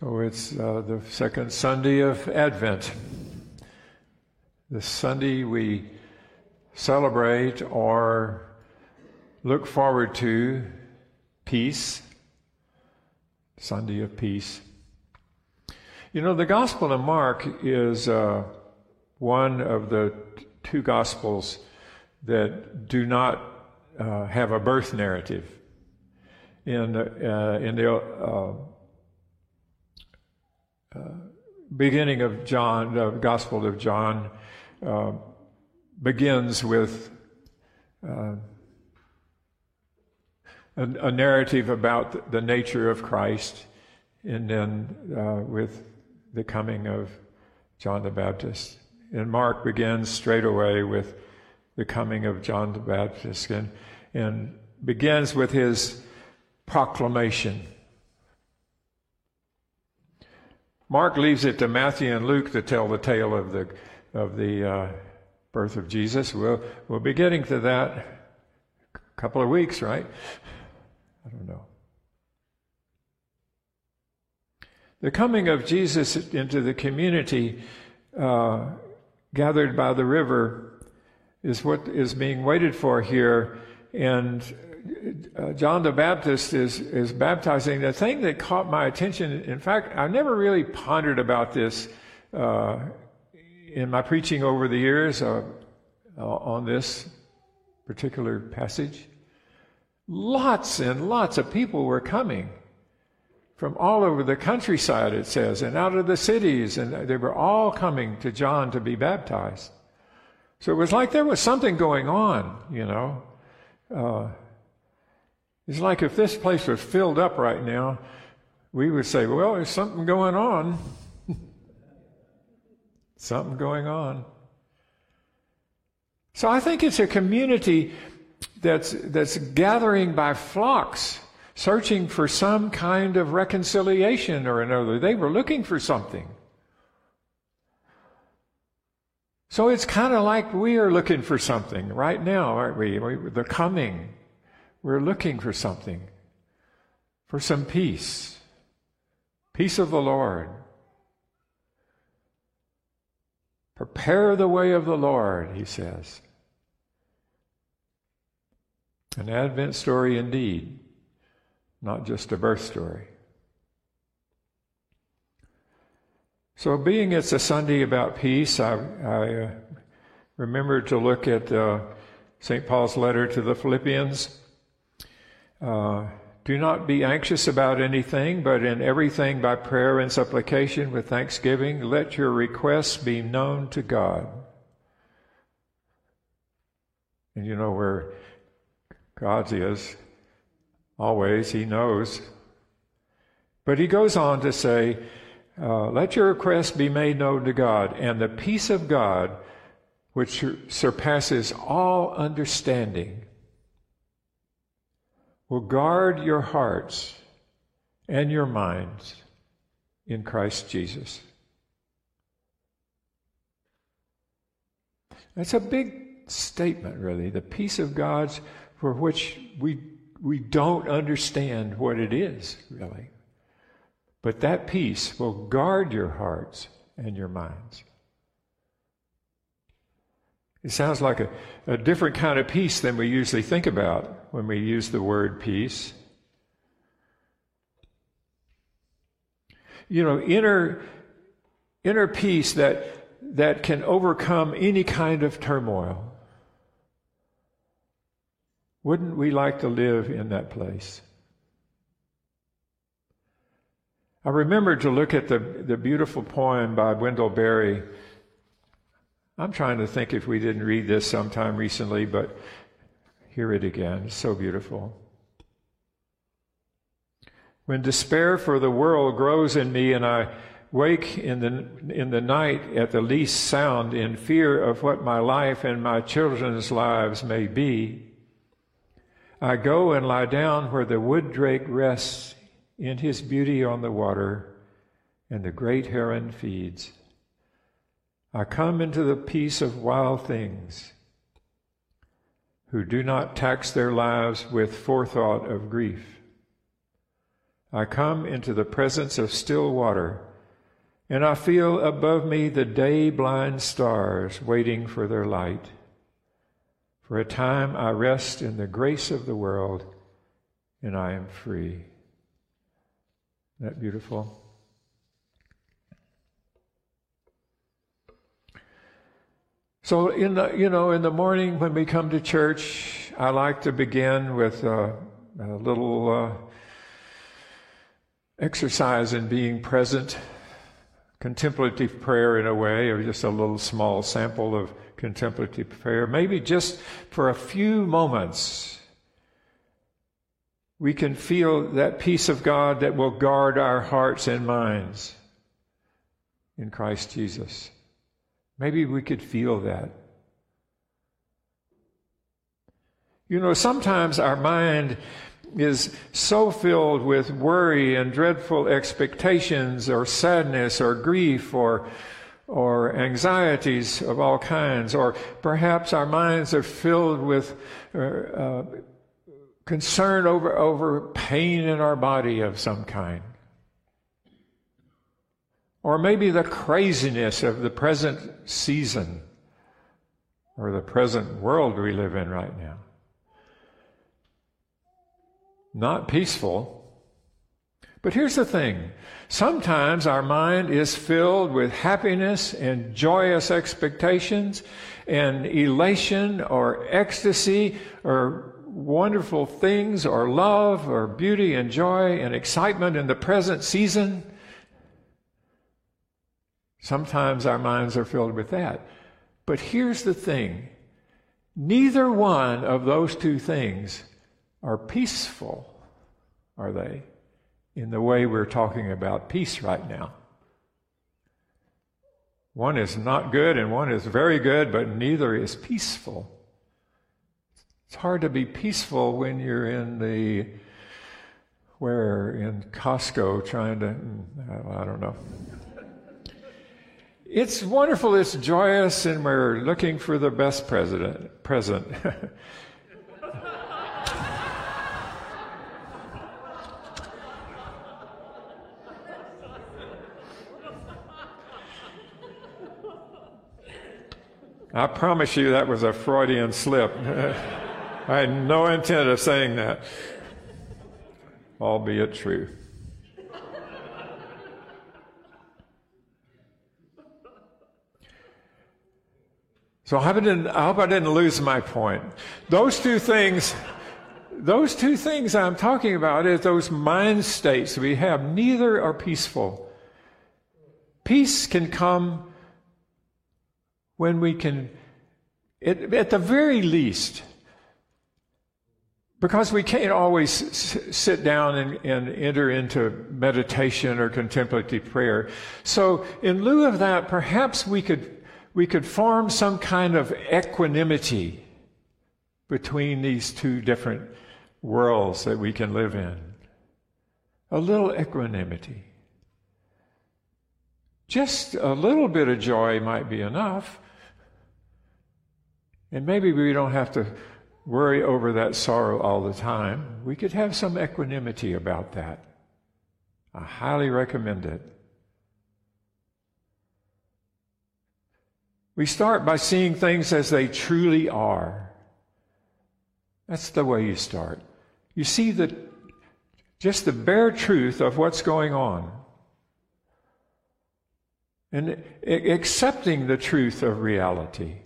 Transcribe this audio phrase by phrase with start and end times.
[0.00, 2.90] So it's uh, the second Sunday of Advent.
[4.68, 5.88] The Sunday we
[6.74, 8.56] celebrate or
[9.44, 10.64] look forward to
[11.44, 12.02] peace,
[13.56, 14.60] Sunday of peace.
[16.12, 18.42] You know, the Gospel of Mark is uh,
[19.18, 20.12] one of the
[20.64, 21.60] two Gospels
[22.24, 23.40] that do not
[23.96, 25.48] uh, have a birth narrative.
[26.66, 28.73] In, in the
[31.76, 34.30] beginning of John, the Gospel of John,
[34.84, 35.12] uh,
[36.02, 37.10] begins with
[38.06, 38.34] uh,
[40.76, 43.64] a, a, narrative about the nature of Christ,
[44.24, 45.84] and then uh, with
[46.32, 47.10] the coming of
[47.78, 48.78] John the Baptist.
[49.12, 51.14] And Mark begins straight away with
[51.76, 53.70] the coming of John the Baptist and,
[54.12, 56.02] and begins with his
[56.66, 57.66] proclamation
[60.88, 63.68] Mark leaves it to Matthew and Luke to tell the tale of the
[64.12, 64.88] of the uh,
[65.52, 66.34] birth of Jesus.
[66.34, 68.06] We'll we'll be getting to that
[68.94, 70.06] a couple of weeks, right?
[71.26, 71.64] I don't know.
[75.00, 77.62] The coming of Jesus into the community
[78.18, 78.70] uh,
[79.34, 80.80] gathered by the river
[81.42, 83.58] is what is being waited for here,
[83.92, 84.42] and
[85.36, 89.96] uh, John the Baptist is, is baptizing, the thing that caught my attention, in fact,
[89.96, 91.88] I never really pondered about this
[92.32, 92.78] uh,
[93.72, 95.42] in my preaching over the years uh,
[96.18, 97.08] on this
[97.86, 99.06] particular passage.
[100.06, 102.50] Lots and lots of people were coming
[103.56, 107.34] from all over the countryside, it says, and out of the cities, and they were
[107.34, 109.70] all coming to John to be baptized.
[110.60, 113.22] So it was like there was something going on, you know.
[115.66, 117.98] It's like if this place was filled up right now,
[118.72, 120.78] we would say, well, there's something going on.
[123.16, 124.24] something going on.
[126.34, 127.92] So I think it's a community
[128.60, 131.20] that's, that's gathering by flocks,
[131.54, 134.98] searching for some kind of reconciliation or another.
[134.98, 136.28] They were looking for something.
[139.50, 142.98] So it's kind of like we are looking for something right now, aren't we?
[143.30, 144.08] They're coming.
[144.84, 146.02] We're looking for something,
[147.26, 148.36] for some peace,
[149.54, 150.50] peace of the Lord.
[153.74, 156.20] Prepare the way of the Lord, he says.
[159.16, 160.78] An Advent story indeed,
[161.80, 163.06] not just a birth story.
[166.56, 169.50] So, being it's a Sunday about peace, I, I uh,
[170.36, 171.80] remember to look at uh,
[172.38, 172.66] St.
[172.66, 174.40] Paul's letter to the Philippians.
[175.64, 176.06] Uh,
[176.44, 181.80] do not be anxious about anything, but in everything by prayer and supplication with thanksgiving,
[181.80, 184.26] let your requests be known to God.
[187.34, 188.12] And you know where
[189.18, 189.96] God's is.
[190.98, 192.20] Always, He knows.
[193.64, 194.98] But He goes on to say,
[195.58, 199.30] uh, let your requests be made known to God, and the peace of God,
[200.12, 203.24] which surpasses all understanding,
[205.48, 207.14] will guard your hearts
[208.08, 209.16] and your minds
[210.06, 211.20] in Christ Jesus.
[215.36, 217.30] That's a big statement, really.
[217.30, 218.40] The peace of God's
[218.76, 219.80] for which we,
[220.20, 223.10] we don't understand what it is, really.
[224.22, 227.84] But that peace will guard your hearts and your minds.
[230.64, 231.28] It sounds like a,
[231.66, 235.40] a different kind of peace than we usually think about when we use the word
[235.40, 235.92] peace.
[239.90, 240.80] You know, inner,
[241.84, 242.86] inner peace that,
[243.36, 246.12] that can overcome any kind of turmoil.
[248.82, 251.02] Wouldn't we like to live in that place?
[254.24, 257.82] I remember to look at the, the beautiful poem by Wendell Berry
[259.36, 262.36] I'm trying to think if we didn't read this sometime recently, but
[263.30, 264.04] hear it again.
[264.06, 264.96] It's so beautiful.
[267.66, 270.32] When despair for the world grows in me and I
[270.70, 275.18] wake in the, in the night at the least sound in fear of what my
[275.18, 278.12] life and my children's lives may be,
[279.40, 282.36] I go and lie down where the wood drake rests
[282.78, 284.54] in his beauty on the water
[285.28, 286.92] and the great heron feeds.
[288.36, 290.92] I come into the peace of wild things
[292.70, 296.18] who do not tax their lives with forethought of grief.
[297.72, 300.20] I come into the presence of still water,
[301.08, 305.70] and I feel above me the day blind stars waiting for their light.
[307.02, 309.86] For a time I rest in the grace of the world,
[310.82, 311.84] and I am free.
[313.60, 314.43] Isn't that beautiful?
[319.84, 323.60] So in the you know in the morning when we come to church, I like
[323.62, 324.96] to begin with a,
[325.38, 326.32] a little uh,
[328.38, 330.16] exercise in being present,
[331.20, 336.06] contemplative prayer in a way, or just a little small sample of contemplative prayer.
[336.06, 336.80] Maybe just
[337.10, 338.80] for a few moments,
[340.78, 345.14] we can feel that peace of God that will guard our hearts and minds
[346.56, 347.70] in Christ Jesus.
[348.58, 349.90] Maybe we could feel that.
[353.28, 354.96] You know, sometimes our mind
[355.56, 361.88] is so filled with worry and dreadful expectations or sadness or grief or
[362.46, 367.56] or anxieties of all kinds, or perhaps our minds are filled with
[367.94, 368.64] uh, uh,
[369.64, 373.22] concern over, over pain in our body of some kind.
[375.84, 379.20] Or maybe the craziness of the present season
[380.56, 382.78] or the present world we live in right now.
[385.74, 386.80] Not peaceful.
[388.00, 388.92] But here's the thing
[389.28, 394.62] sometimes our mind is filled with happiness and joyous expectations
[395.06, 402.96] and elation or ecstasy or wonderful things or love or beauty and joy and excitement
[402.96, 404.22] in the present season.
[406.84, 408.82] Sometimes our minds are filled with that.
[409.46, 410.68] But here's the thing
[411.56, 414.04] neither one of those two things
[414.62, 415.82] are peaceful,
[416.58, 417.02] are they?
[417.74, 420.12] In the way we're talking about peace right now.
[422.52, 426.38] One is not good and one is very good, but neither is peaceful.
[427.86, 430.48] It's hard to be peaceful when you're in the
[431.78, 435.16] where in Costco trying to mm, I don't know
[437.34, 441.84] it's wonderful, it's joyous, and we're looking for the best president, present.
[454.72, 456.96] I promise you that was a Freudian slip.
[458.06, 459.80] I had no intent of saying that,
[461.60, 462.48] albeit true.
[469.84, 472.02] So I hope I didn't, lose my point.
[472.48, 473.54] Those two things,
[474.32, 478.24] those two things I'm talking about is those mind states we have.
[478.24, 479.70] Neither are peaceful.
[481.04, 482.32] Peace can come
[483.98, 484.70] when we can,
[485.62, 487.22] at, at the very least,
[489.20, 490.30] because we can't always
[490.96, 495.28] sit down and, and, enter into meditation or contemplative prayer.
[495.62, 498.23] So, in lieu of that, perhaps we could
[498.54, 501.44] we could form some kind of equanimity
[502.48, 504.08] between these two different
[504.62, 506.16] worlds that we can live in.
[507.50, 508.84] A little equanimity.
[511.08, 513.80] Just a little bit of joy might be enough.
[515.92, 517.06] And maybe we don't have to
[517.66, 520.02] worry over that sorrow all the time.
[520.04, 522.24] We could have some equanimity about that.
[523.34, 524.62] I highly recommend it.
[528.76, 531.70] We start by seeing things as they truly are.
[533.28, 534.40] That's the way you start.
[534.94, 535.54] You see the,
[536.58, 538.90] just the bare truth of what's going on.
[541.52, 544.56] And accepting the truth of reality.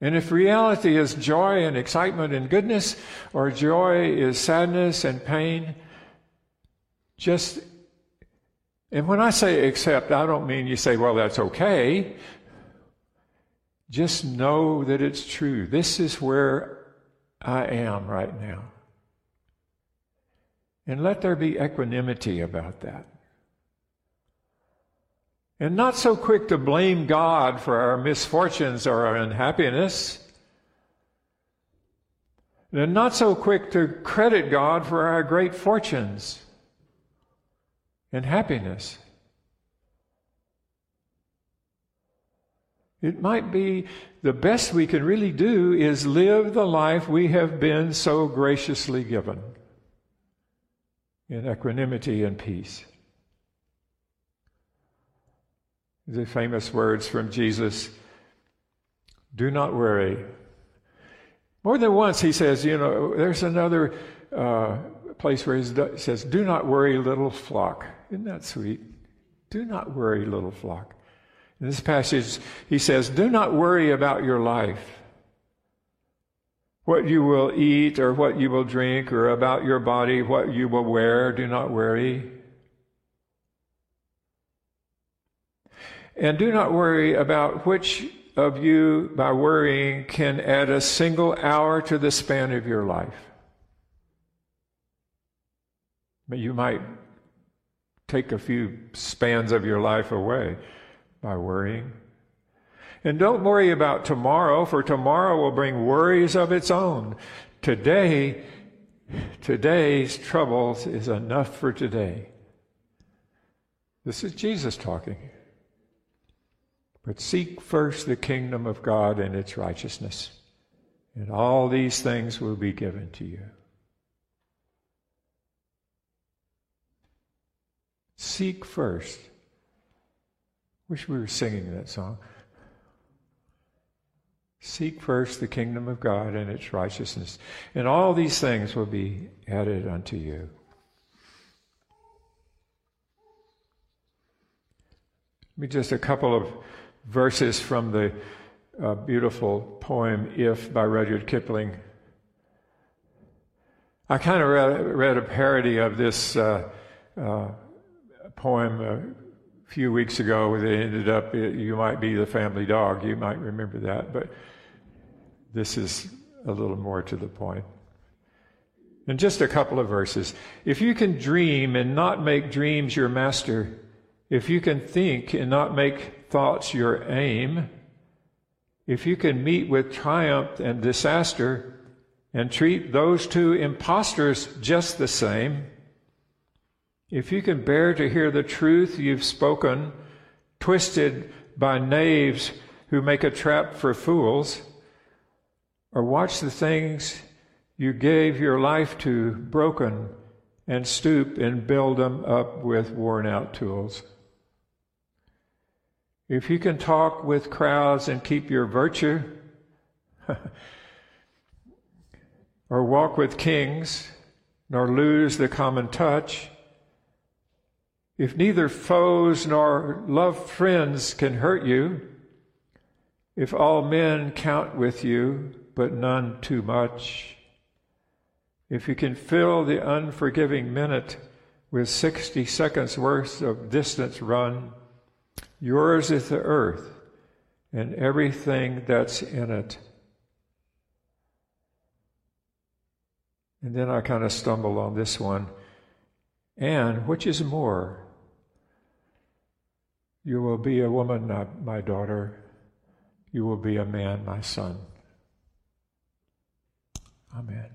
[0.00, 2.96] And if reality is joy and excitement and goodness,
[3.32, 5.76] or joy is sadness and pain,
[7.16, 7.60] just
[8.96, 12.16] and when I say accept, I don't mean you say, well, that's okay.
[13.90, 15.66] Just know that it's true.
[15.66, 16.94] This is where
[17.42, 18.62] I am right now.
[20.86, 23.04] And let there be equanimity about that.
[25.60, 30.26] And not so quick to blame God for our misfortunes or our unhappiness.
[32.72, 36.45] And not so quick to credit God for our great fortunes
[38.12, 38.98] and happiness.
[43.02, 43.86] It might be
[44.22, 49.04] the best we can really do is live the life we have been so graciously
[49.04, 49.40] given.
[51.28, 52.84] in equanimity and peace.
[56.06, 57.90] The famous words from Jesus
[59.34, 60.24] do not worry.
[61.64, 63.92] More than once, he says, you know, there's another
[64.34, 64.78] uh,
[65.18, 65.64] place where he
[65.98, 67.86] says, Do not worry, little flock.
[68.10, 68.80] Isn't that sweet?
[69.50, 70.94] Do not worry, little flock.
[71.60, 74.98] In this passage, he says, Do not worry about your life,
[76.84, 80.68] what you will eat or what you will drink, or about your body, what you
[80.68, 81.32] will wear.
[81.32, 82.30] Do not worry.
[86.16, 88.06] And do not worry about which
[88.36, 93.14] of you, by worrying, can add a single hour to the span of your life.
[96.28, 96.80] But you might
[98.08, 100.56] take a few spans of your life away
[101.22, 101.92] by worrying.
[103.04, 107.16] And don't worry about tomorrow, for tomorrow will bring worries of its own.
[107.62, 108.42] Today,
[109.40, 112.28] today's troubles is enough for today.
[114.04, 115.30] This is Jesus talking.
[117.04, 120.30] But seek first the kingdom of God and its righteousness,
[121.14, 123.40] and all these things will be given to you.
[128.16, 129.18] Seek first.
[130.88, 132.18] Wish we were singing that song.
[134.60, 137.38] Seek first the kingdom of God and its righteousness,
[137.74, 140.48] and all these things will be added unto you.
[145.56, 146.48] Me just a couple of
[147.06, 148.12] verses from the
[148.82, 151.76] uh, beautiful poem If by Rudyard Kipling.
[154.08, 156.68] I kind of read, read, a parody of this uh,
[157.16, 157.48] uh,
[158.36, 159.02] poem a
[159.72, 160.54] few weeks ago.
[160.54, 163.04] It ended up, You Might Be the Family Dog.
[163.04, 164.28] You might remember that, but
[165.52, 166.08] this is
[166.46, 167.64] a little more to the point.
[169.08, 170.34] In just a couple of verses.
[170.64, 173.80] If you can dream and not make dreams your master,
[174.28, 177.70] if you can think and not make thoughts your aim,
[178.86, 181.80] if you can meet with triumph and disaster
[182.34, 185.66] and treat those two impostors just the same,
[187.10, 189.92] if you can bear to hear the truth you've spoken,
[190.58, 192.52] twisted by knaves
[192.88, 194.62] who make a trap for fools,
[195.92, 197.22] or watch the things
[197.76, 200.08] you gave your life to broken
[200.66, 204.02] and stoop and build them up with worn out tools.
[206.28, 209.22] If you can talk with crowds and keep your virtue,
[212.68, 214.10] or walk with kings,
[214.68, 216.50] nor lose the common touch,
[218.18, 222.00] if neither foes nor loved friends can hurt you,
[223.36, 227.36] if all men count with you, but none too much,
[228.70, 231.16] if you can fill the unforgiving minute
[231.70, 234.72] with 60 seconds worth of distance run,
[235.60, 236.92] Yours is the earth
[237.72, 239.78] and everything that's in it.
[243.62, 245.46] And then I kind of stumble on this one.
[246.56, 248.05] And which is more?
[250.26, 251.30] You will be a woman,
[251.62, 252.34] my daughter.
[253.30, 254.76] You will be a man, my son.
[257.32, 257.70] Amen.